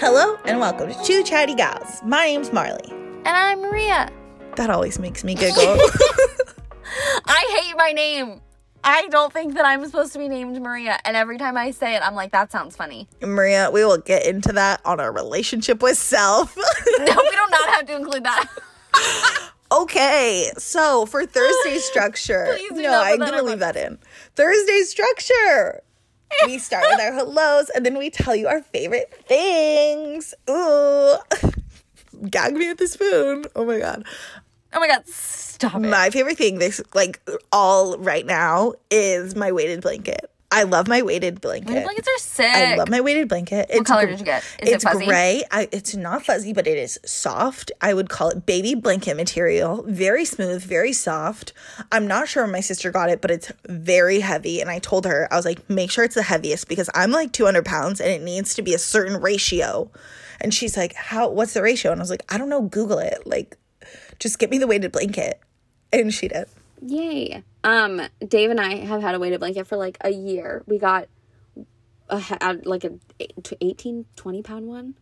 [0.00, 2.00] Hello and welcome to Two Chatty Gals.
[2.04, 2.88] My name's Marley.
[2.88, 4.08] And I'm Maria.
[4.54, 5.56] That always makes me giggle.
[7.26, 8.40] I hate my name.
[8.84, 11.00] I don't think that I'm supposed to be named Maria.
[11.04, 13.08] And every time I say it, I'm like, that sounds funny.
[13.20, 16.56] Maria, we will get into that on our relationship with self.
[16.98, 18.48] No, we do not have to include that.
[19.72, 23.98] okay, so for Thursday structure, no, I'm gonna leave that in.
[24.34, 25.82] Thursday structure.
[26.46, 30.34] We start with our hellos and then we tell you our favorite things.
[30.48, 31.16] Ooh.
[32.30, 33.44] Gag me with the spoon.
[33.54, 34.04] Oh my god.
[34.72, 35.88] Oh my God, stop it.
[35.88, 37.20] My favorite thing this like
[37.52, 40.30] all right now is my weighted blanket.
[40.50, 41.74] I love my weighted blanket.
[41.74, 42.46] My blankets are sick.
[42.46, 43.66] I love my weighted blanket.
[43.68, 44.42] It's color gr- did you get?
[44.60, 45.04] Is it it's fuzzy?
[45.04, 45.44] gray.
[45.50, 47.70] I, it's not fuzzy, but it is soft.
[47.82, 49.84] I would call it baby blanket material.
[49.86, 51.52] Very smooth, very soft.
[51.92, 54.62] I'm not sure my sister got it, but it's very heavy.
[54.62, 57.32] And I told her, I was like, make sure it's the heaviest because I'm like
[57.32, 59.90] 200 pounds and it needs to be a certain ratio.
[60.40, 61.28] And she's like, how?
[61.28, 61.92] What's the ratio?
[61.92, 62.62] And I was like, I don't know.
[62.62, 63.26] Google it.
[63.26, 63.58] Like,
[64.18, 65.40] just get me the weighted blanket.
[65.92, 66.46] And she did.
[66.80, 67.42] Yay.
[67.64, 70.62] Um, Dave and I have had a weighted blanket for like a year.
[70.66, 71.08] We got
[72.08, 74.94] a, like a eight- to 18, 20 pound one.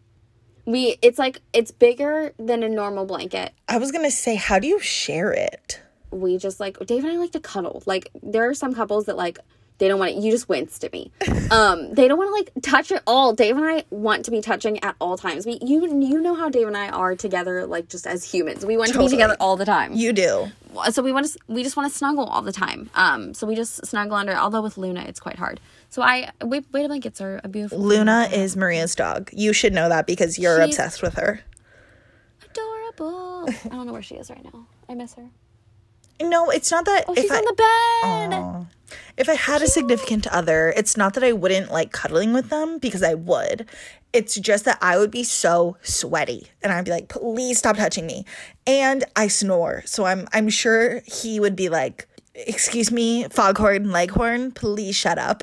[0.65, 3.53] We, it's like, it's bigger than a normal blanket.
[3.69, 5.81] I was gonna say, how do you share it?
[6.11, 7.83] We just like, Dave and I like to cuddle.
[7.87, 9.39] Like, there are some couples that like,
[9.79, 11.11] they don't want to, you just winced at me.
[11.51, 13.35] Um, they don't want to like touch it all.
[13.35, 15.45] Dave and I want to be touching at all times.
[15.47, 18.65] We, you, you know how Dave and I are together, like just as humans.
[18.65, 19.93] We want to be together all the time.
[19.93, 20.47] You do.
[20.91, 23.55] so we want to we just want to snuggle all the time um so we
[23.55, 27.41] just snuggle under although with luna it's quite hard so i weight weighted blankets are
[27.43, 29.31] a beautiful Luna is Maria's dog.
[29.33, 31.41] You should know that because you're She's- obsessed with her.
[32.45, 35.29] adorable i don't know where she is right now i miss her
[36.21, 37.05] No, it's not that.
[37.09, 38.67] oh if she's I, on the bed Aw.
[39.17, 42.79] If I had a significant other, it's not that I wouldn't like cuddling with them
[42.79, 43.67] because I would.
[44.13, 48.07] It's just that I would be so sweaty and I'd be like, please stop touching
[48.07, 48.25] me.
[48.67, 49.83] And I snore.
[49.87, 55.43] So I'm I'm sure he would be like, excuse me, foghorn, leghorn, please shut up.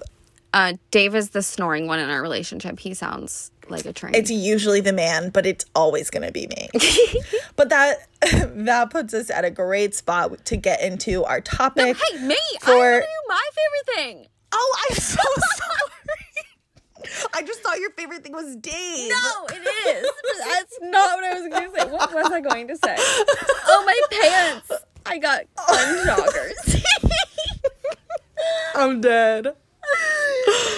[0.54, 4.30] uh dave is the snoring one in our relationship he sounds like a train It's
[4.30, 6.70] usually the man, but it's always gonna be me.
[7.56, 8.08] but that
[8.56, 11.98] that puts us at a great spot to get into our topic.
[11.98, 15.18] hey me i For- to do my favorite thing Oh, I'm so
[15.56, 17.26] sorry.
[17.34, 19.10] I just thought your favorite thing was Dave.
[19.10, 20.10] no it is
[20.46, 23.84] that's not what i was going to say what was i going to say oh
[23.86, 24.72] my pants
[25.06, 26.84] i got fun joggers
[28.76, 29.48] I'm dead.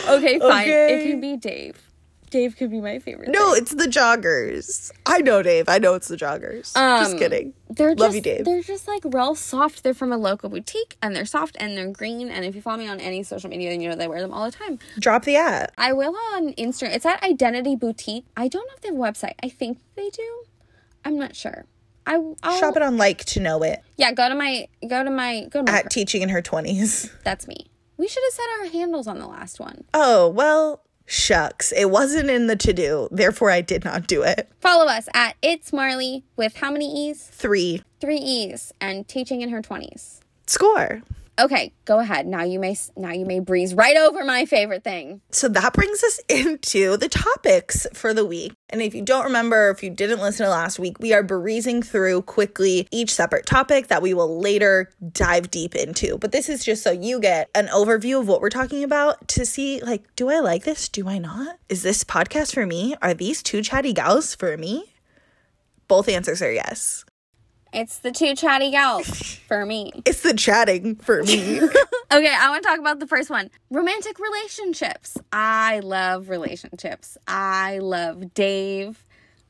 [0.10, 0.62] Okay, fine.
[0.68, 1.00] Okay.
[1.08, 1.85] It could be Dave.
[2.30, 3.30] Dave could be my favorite.
[3.30, 4.92] No, it's the joggers.
[5.06, 5.70] I know Dave.
[5.70, 6.74] I know it's the joggers.
[6.74, 7.54] just Um, kidding.
[7.70, 8.46] They're Love just, you, Dave.
[8.46, 9.84] They're just like real soft.
[9.84, 12.30] They're from a local boutique and they're soft and they're green.
[12.30, 14.34] And if you follow me on any social media, then you know they wear them
[14.34, 14.80] all the time.
[15.00, 15.72] Drop the ad.
[15.78, 16.94] I will on Instagram.
[16.96, 18.26] It's at Identity Boutique.
[18.36, 19.34] I don't know if they have a website.
[19.44, 20.44] I think they do.
[21.04, 21.66] I'm not sure.
[22.08, 25.10] I I'll, Shop it on like to know it Yeah, go to my go to
[25.10, 25.80] my go to my.
[25.80, 27.12] at teaching in her 20s.
[27.24, 27.68] that's me.
[27.98, 29.86] We should have said our handles on the last one.
[29.94, 31.72] Oh, well, shucks.
[31.72, 33.08] It wasn't in the to do.
[33.12, 34.50] Therefore, I did not do it.
[34.60, 37.28] Follow us at It's Marley with how many E's?
[37.28, 37.82] Three.
[38.00, 40.22] Three E's and teaching in her twenties.
[40.48, 41.02] Score.
[41.38, 42.26] Okay, go ahead.
[42.26, 45.22] Now you may now you may breeze right over my favorite thing.
[45.32, 48.54] So that brings us into the topics for the week.
[48.70, 51.84] And if you don't remember, if you didn't listen to last week, we are breezing
[51.84, 56.18] through quickly each separate topic that we will later dive deep into.
[56.18, 59.46] But this is just so you get an overview of what we're talking about to
[59.46, 60.90] see, like, do I like this?
[60.90, 61.58] Do I not?
[61.70, 62.96] Is this podcast for me?
[63.02, 64.94] Are these two chatty gals for me?
[65.88, 67.06] Both answers are yes.
[67.76, 69.92] It's the two chatty gals for me.
[70.06, 71.62] It's the chatting for me.
[72.12, 73.50] Okay, I want to talk about the first one.
[73.72, 75.18] Romantic relationships.
[75.34, 77.18] I love relationships.
[77.28, 79.04] I love Dave.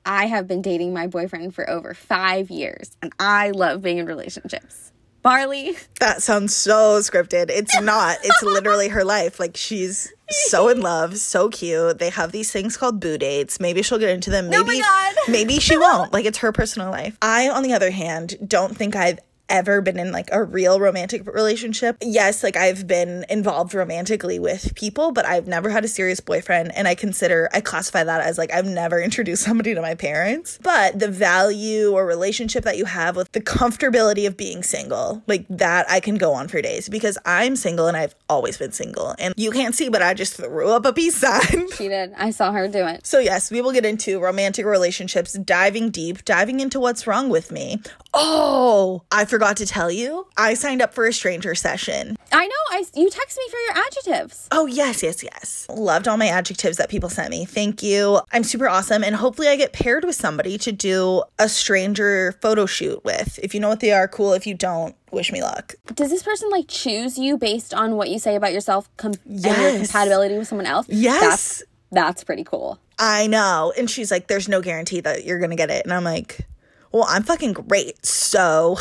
[0.05, 4.05] I have been dating my boyfriend for over 5 years and I love being in
[4.05, 4.93] relationships.
[5.23, 5.75] Marley.
[5.99, 7.49] That sounds so scripted.
[7.49, 8.17] It's not.
[8.23, 9.39] It's literally her life.
[9.39, 11.99] Like she's so in love, so cute.
[11.99, 13.59] They have these things called boo dates.
[13.59, 14.49] Maybe she'll get into them.
[14.49, 15.31] Maybe Oh my God.
[15.31, 16.13] maybe she won't.
[16.13, 17.17] Like it's her personal life.
[17.21, 19.19] I, on the other hand, don't think I've
[19.49, 21.97] ever been in like a real romantic relationship.
[22.01, 26.75] Yes, like I've been involved romantically with people, but I've never had a serious boyfriend
[26.75, 30.59] and I consider I classify that as like I've never introduced somebody to my parents.
[30.61, 35.45] But the value or relationship that you have with the comfortability of being single, like
[35.49, 39.15] that I can go on for days because I'm single and I've always been single.
[39.19, 41.67] And you can't see, but I just threw up a peace sign.
[41.75, 42.13] She did.
[42.15, 43.05] I saw her do it.
[43.05, 47.51] So, yes, we will get into romantic relationships, diving deep, diving into what's wrong with
[47.51, 47.81] me.
[48.13, 52.17] Oh, I forgot to tell you, I signed up for a stranger session.
[52.31, 52.53] I know.
[52.71, 54.47] I you text me for your adjectives.
[54.51, 55.67] Oh, yes, yes, yes.
[55.69, 57.45] Loved all my adjectives that people sent me.
[57.45, 58.19] Thank you.
[58.31, 59.03] I'm super awesome.
[59.03, 63.39] And hopefully, I get paired with somebody to do a stranger photo shoot with.
[63.41, 64.33] If you know what they are, cool.
[64.33, 65.75] If you don't, wish me luck.
[65.93, 69.43] Does this person like choose you based on what you say about yourself com- and
[69.43, 70.87] your compatibility with someone else?
[70.89, 71.21] Yes.
[71.21, 72.79] That's that's pretty cool.
[72.99, 73.73] I know.
[73.77, 75.83] And she's like, there's no guarantee that you're going to get it.
[75.85, 76.45] And I'm like,
[76.91, 78.05] well, I'm fucking great.
[78.05, 78.77] So,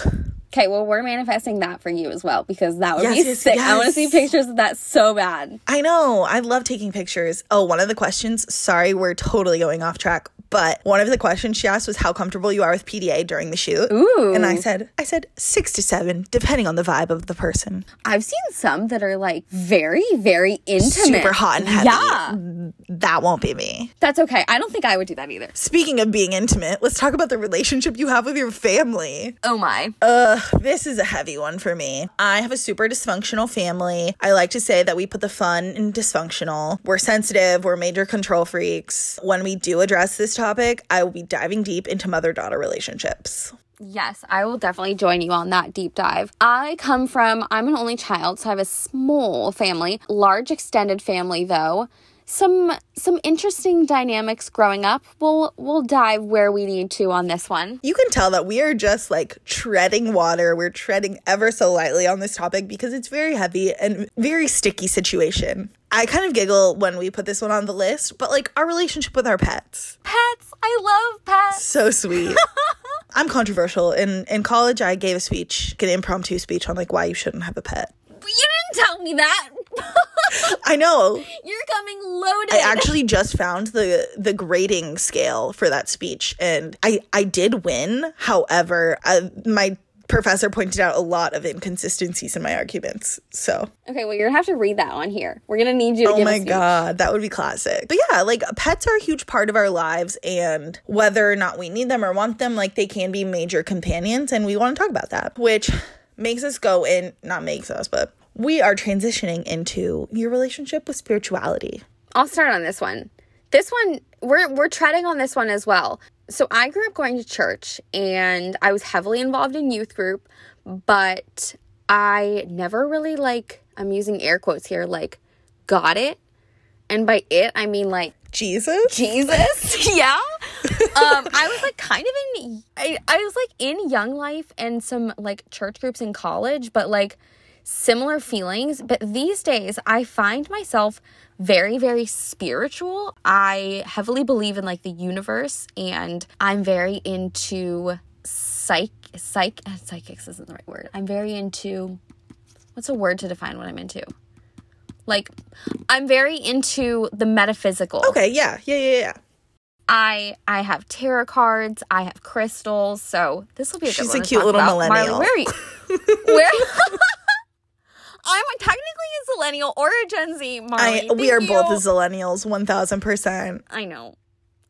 [0.57, 3.41] Okay, well, we're manifesting that for you as well because that would Yes, be yes,
[3.41, 3.59] sick.
[3.59, 5.59] I want to see pictures of that so bad.
[5.67, 6.23] I know.
[6.23, 7.43] I love taking pictures.
[7.51, 11.19] Oh, one of the questions, sorry, we're totally going off track, but one of the
[11.19, 13.91] questions she asked was how comfortable you are with PDA during the shoot.
[13.91, 14.33] Ooh.
[14.35, 17.85] And I said, I said 6 to 7 depending on the vibe of the person.
[18.05, 20.93] I've seen some that are like very, very intimate.
[21.23, 21.87] Super hot and heavy.
[21.87, 22.71] Yeah.
[22.89, 23.93] That won't be me.
[24.01, 24.45] That's okay.
[24.49, 25.49] I don't think I would do that either.
[25.55, 29.37] Speaking of being intimate, let's talk about the relationship you have with your family.
[29.43, 29.93] Oh my.
[30.03, 32.09] Ugh, this is a heavy one for me.
[32.19, 34.15] I have a super dysfunctional family.
[34.21, 36.79] I like to say that we put the fun in dysfunctional.
[36.85, 39.19] We're sensitive, we're major control freaks.
[39.23, 43.53] When we do address this topic, I will be diving deep into mother daughter relationships.
[43.81, 46.33] Yes, I will definitely join you on that deep dive.
[46.41, 51.03] I come from, I'm an only child, so I have a small family, large extended
[51.03, 51.89] family though.
[52.27, 55.05] Some some interesting dynamics growing up.
[55.21, 57.81] We'll we'll dive where we need to on this one.
[57.83, 60.57] You can tell that we are just like treading water.
[60.57, 64.87] We're treading ever so lightly on this topic because it's very heavy and very sticky
[64.87, 65.69] situation.
[65.95, 68.67] I kind of giggle when we put this one on the list, but like our
[68.67, 69.97] relationship with our pets.
[70.03, 71.65] Pets, I love pets.
[71.65, 72.37] So sweet.
[73.15, 73.93] I'm controversial.
[73.93, 77.45] In in college, I gave a speech, an impromptu speech on like why you shouldn't
[77.45, 77.95] have a pet.
[78.09, 78.19] You
[78.73, 79.51] didn't tell me that.
[80.67, 81.23] I know.
[81.45, 82.55] You're coming loaded.
[82.55, 87.65] I actually just found the the grading scale for that speech, and I I did
[87.65, 88.13] win.
[88.17, 89.77] However, I, my
[90.09, 93.21] professor pointed out a lot of inconsistencies in my arguments.
[93.31, 95.43] So, okay, well you're gonna have to read that one here.
[95.47, 97.89] We're gonna need you to oh my god, that would be classic.
[97.89, 101.59] But yeah, like pets are a huge part of our lives, and whether or not
[101.59, 104.77] we need them or want them, like they can be major companions, and we want
[104.77, 105.71] to talk about that, which
[106.17, 107.13] makes us go in.
[107.23, 111.83] Not makes us, but we are transitioning into your relationship with spirituality.
[112.15, 113.11] I'll start on this one.
[113.51, 116.01] This one, we're we're treading on this one as well.
[116.29, 120.29] So I grew up going to church and I was heavily involved in youth group,
[120.65, 121.55] but
[121.89, 125.19] I never really like I'm using air quotes here, like
[125.67, 126.19] got it.
[126.89, 128.95] And by it I mean like Jesus.
[128.95, 129.87] Jesus.
[129.97, 130.19] yeah.
[130.97, 134.83] um, I was like kind of in I, I was like in young life and
[134.83, 137.19] some like church groups in college, but like
[137.65, 138.81] similar feelings.
[138.83, 141.01] But these days I find myself
[141.41, 143.17] very, very spiritual.
[143.25, 150.29] I heavily believe in like the universe and I'm very into psych psych uh, psychics
[150.29, 150.89] isn't the right word.
[150.95, 151.99] I'm very into
[152.75, 154.05] what's a word to define what I'm into?
[155.07, 155.29] Like
[155.89, 158.03] I'm very into the metaphysical.
[158.09, 159.13] Okay, yeah, yeah, yeah, yeah.
[159.89, 164.15] I I have tarot cards, I have crystals, so this will be a good She's
[164.15, 164.73] a cute little about.
[164.73, 165.19] millennial.
[165.19, 166.17] Marley, where are you?
[166.35, 166.51] where?
[168.27, 170.61] I'm technically a millennial or a Gen Z.
[170.61, 171.91] Marley, I we are Thank both you.
[171.91, 173.65] millennials, one thousand percent.
[173.71, 174.17] I know,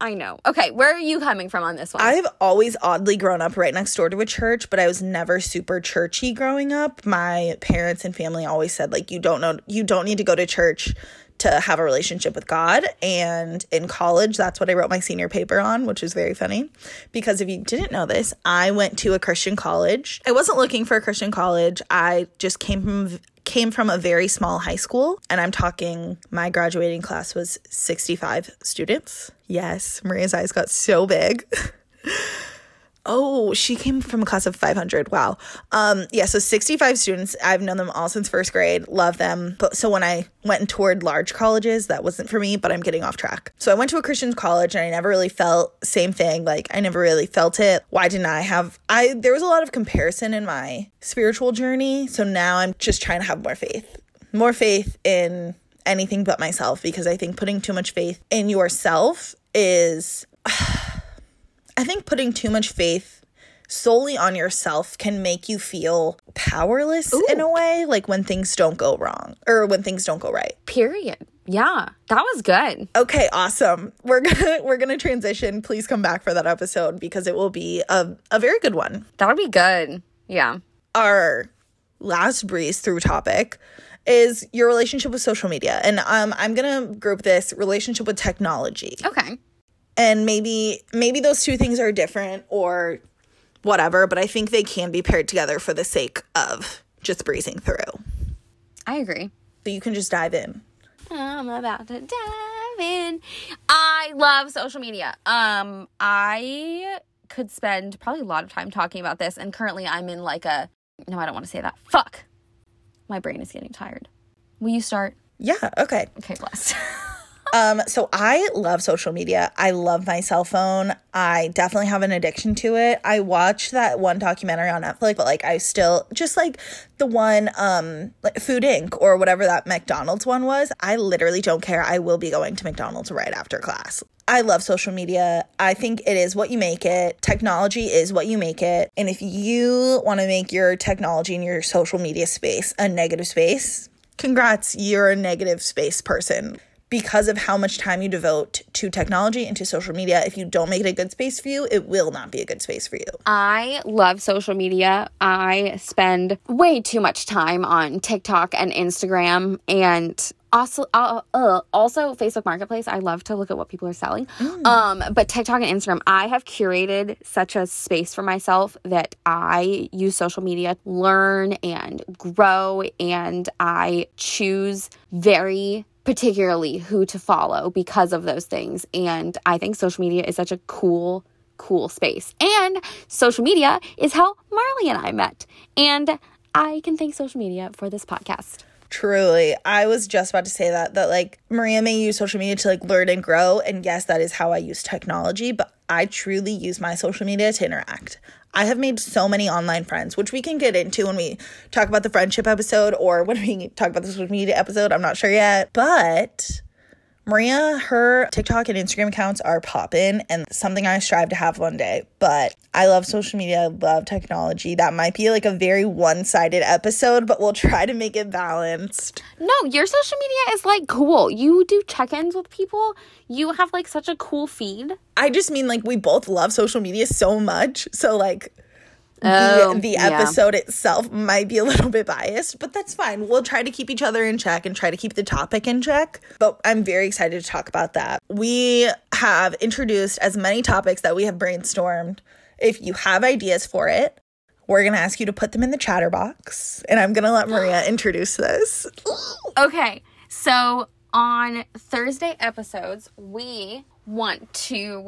[0.01, 0.39] I know.
[0.47, 2.03] Okay, where are you coming from on this one?
[2.03, 5.41] I've always oddly grown up right next door to a church, but I was never
[5.41, 7.05] super churchy growing up.
[7.07, 10.35] My parents and family always said like you don't know you don't need to go
[10.35, 10.95] to church
[11.45, 12.85] to have a relationship with God.
[13.03, 16.71] And in college, that's what I wrote my senior paper on, which is very funny.
[17.13, 20.21] Because if you didn't know this, I went to a Christian college.
[20.27, 21.83] I wasn't looking for a Christian college.
[21.91, 26.49] I just came from came from a very small high school and i'm talking my
[26.49, 31.45] graduating class was 65 students yes maria's eyes got so big
[33.07, 35.11] Oh, she came from a class of 500.
[35.11, 35.37] Wow.
[35.73, 37.37] Um, yeah, so 65 students.
[37.45, 38.89] I've known them all since first grade.
[38.89, 39.57] Love them.
[39.59, 42.81] But so when I went and toured large colleges, that wasn't for me, but I'm
[42.81, 43.53] getting off track.
[43.59, 46.45] So I went to a Christian college and I never really felt same thing.
[46.45, 47.85] Like I never really felt it.
[47.91, 52.07] Why didn't I have I there was a lot of comparison in my spiritual journey.
[52.07, 53.97] So now I'm just trying to have more faith.
[54.33, 55.55] More faith in
[55.87, 60.27] anything but myself because I think putting too much faith in yourself is
[61.77, 63.25] I think putting too much faith
[63.69, 68.77] solely on yourself can make you feel powerless in a way, like when things don't
[68.77, 70.55] go wrong or when things don't go right.
[70.67, 71.17] Period.
[71.47, 72.89] Yeah, that was good.
[72.97, 73.93] Okay, awesome.
[74.03, 75.61] We're gonna we're gonna transition.
[75.63, 79.05] Please come back for that episode because it will be a, a very good one.
[79.19, 80.03] That would be good.
[80.27, 80.59] Yeah.
[80.95, 81.51] Our
[82.01, 83.59] last breeze through topic
[84.07, 85.81] is your relationship with social media.
[85.85, 88.97] And um I'm gonna group this relationship with technology.
[89.05, 89.39] Okay.
[89.97, 93.01] And maybe maybe those two things are different or
[93.63, 97.59] whatever, but I think they can be paired together for the sake of just breezing
[97.59, 97.77] through.
[98.87, 99.31] I agree.
[99.65, 100.61] So you can just dive in.
[101.11, 103.21] I'm about to dive in.
[103.69, 105.15] I love social media.
[105.25, 106.99] Um, I
[107.29, 110.45] could spend probably a lot of time talking about this, and currently I'm in like
[110.45, 110.69] a
[111.09, 111.77] no, I don't want to say that.
[111.89, 112.25] Fuck.
[113.09, 114.09] My brain is getting tired.
[114.61, 115.15] Will you start?
[115.39, 116.07] Yeah, okay.
[116.19, 116.75] Okay, blessed.
[117.55, 119.53] Um, so I love social media.
[119.57, 120.93] I love my cell phone.
[121.15, 122.99] I definitely have an addiction to it.
[123.05, 126.59] I watched that one documentary on Netflix, but like I still just like
[126.99, 129.01] the one um like Food Inc.
[129.01, 130.73] or whatever that McDonald's one was.
[130.81, 131.81] I literally don't care.
[131.81, 134.03] I will be going to McDonald's right after class.
[134.27, 135.45] I love social media.
[135.61, 137.23] I think it is what you make it.
[137.23, 138.91] Technology is what you make it.
[138.97, 143.29] And if you want to make your technology and your social media space a negative
[143.29, 146.59] space, congrats, you're a negative space person
[146.91, 150.23] because of how much time you devote to technology and to social media.
[150.25, 152.45] If you don't make it a good space for you, it will not be a
[152.45, 153.05] good space for you.
[153.27, 155.11] I love social media.
[155.21, 162.15] I spend way too much time on TikTok and Instagram and also uh, uh, also
[162.15, 162.87] Facebook Marketplace.
[162.87, 164.29] I love to look at what people are selling.
[164.65, 169.89] Um, but TikTok and Instagram, I have curated such a space for myself that I
[169.93, 177.71] use social media, to learn and grow, and I choose very particularly who to follow
[177.71, 178.87] because of those things.
[178.95, 181.25] And I think social media is such a cool
[181.57, 182.35] cool space.
[182.41, 185.47] And social media is how Marley and I met.
[185.77, 186.19] And
[186.55, 188.65] I can thank social media for this podcast.
[188.91, 189.57] Truly.
[189.65, 192.69] I was just about to say that that like Maria may use social media to
[192.69, 196.53] like learn and grow and yes, that is how I use technology, but I truly
[196.53, 198.19] use my social media to interact.
[198.55, 201.39] I have made so many online friends, which we can get into when we
[201.73, 204.93] talk about the friendship episode or when we talk about the social media episode.
[204.93, 205.71] I'm not sure yet.
[205.73, 206.63] But
[207.27, 211.79] Maria, her TikTok and Instagram accounts are popping and something I strive to have one
[211.79, 212.07] day.
[212.19, 214.75] But I love social media, I love technology.
[214.75, 218.31] That might be like a very one sided episode, but we'll try to make it
[218.31, 219.23] balanced.
[219.41, 221.31] No, your social media is like cool.
[221.31, 222.95] You do check ins with people,
[223.27, 224.93] you have like such a cool feed.
[225.17, 227.89] I just mean like we both love social media so much.
[227.93, 228.53] So, like,
[229.23, 230.21] Oh, the, um, the yeah.
[230.21, 233.29] episode itself might be a little bit biased, but that's fine.
[233.29, 235.81] We'll try to keep each other in check and try to keep the topic in
[235.81, 236.21] check.
[236.39, 238.23] But I'm very excited to talk about that.
[238.29, 242.19] We have introduced as many topics that we have brainstormed.
[242.59, 244.21] If you have ideas for it,
[244.67, 246.83] we're going to ask you to put them in the chatter box.
[246.89, 248.87] And I'm going to let Maria introduce this.
[249.59, 255.01] Okay, so on Thursday episodes, we want to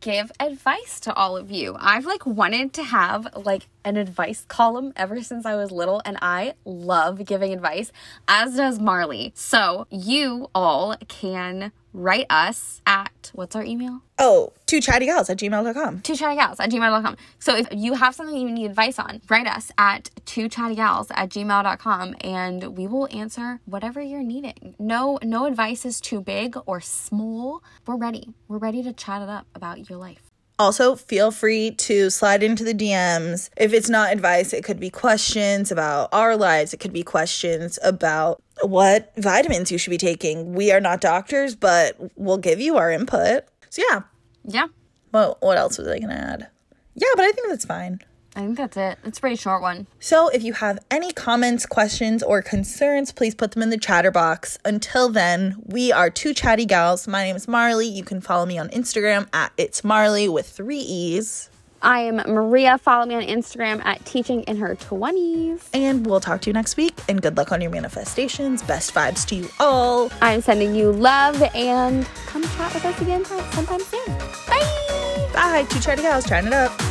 [0.00, 1.76] give advice to all of you.
[1.78, 6.18] I've like wanted to have like an advice column ever since I was little, and
[6.22, 7.92] I love giving advice,
[8.28, 9.32] as does Marley.
[9.34, 14.02] So you all can write us at what's our email?
[14.18, 16.02] Oh, two chatty gals at gmail.com.
[16.02, 17.16] two chatty gals at gmail.com.
[17.38, 21.10] So if you have something you need advice on, write us at two chatty gals
[21.10, 24.74] at gmail.com and we will answer whatever you're needing.
[24.78, 27.62] No, no advice is too big or small.
[27.86, 28.34] We're ready.
[28.48, 30.29] We're ready to chat it up about your life.
[30.60, 33.48] Also, feel free to slide into the DMs.
[33.56, 36.74] If it's not advice, it could be questions about our lives.
[36.74, 40.52] It could be questions about what vitamins you should be taking.
[40.52, 43.44] We are not doctors, but we'll give you our input.
[43.70, 44.00] So yeah.
[44.44, 44.66] Yeah,
[45.12, 46.48] Well, what else was I gonna add?
[46.94, 48.02] Yeah, but I think that's fine.
[48.36, 48.98] I think that's it.
[49.04, 49.86] It's a pretty short one.
[49.98, 54.10] So if you have any comments, questions, or concerns, please put them in the chatter
[54.10, 54.58] box.
[54.64, 57.08] Until then, we are two chatty gals.
[57.08, 57.88] My name is Marley.
[57.88, 61.50] You can follow me on Instagram at it's Marley with three E's.
[61.82, 62.76] I am Maria.
[62.78, 65.68] Follow me on Instagram at teaching in her 20s.
[65.72, 66.94] And we'll talk to you next week.
[67.08, 68.62] And good luck on your manifestations.
[68.62, 70.10] Best vibes to you all.
[70.20, 74.06] I'm sending you love and come chat with us again sometime soon.
[74.46, 75.30] Bye.
[75.32, 75.66] Bye.
[75.70, 76.89] Two chatty gals trying it up.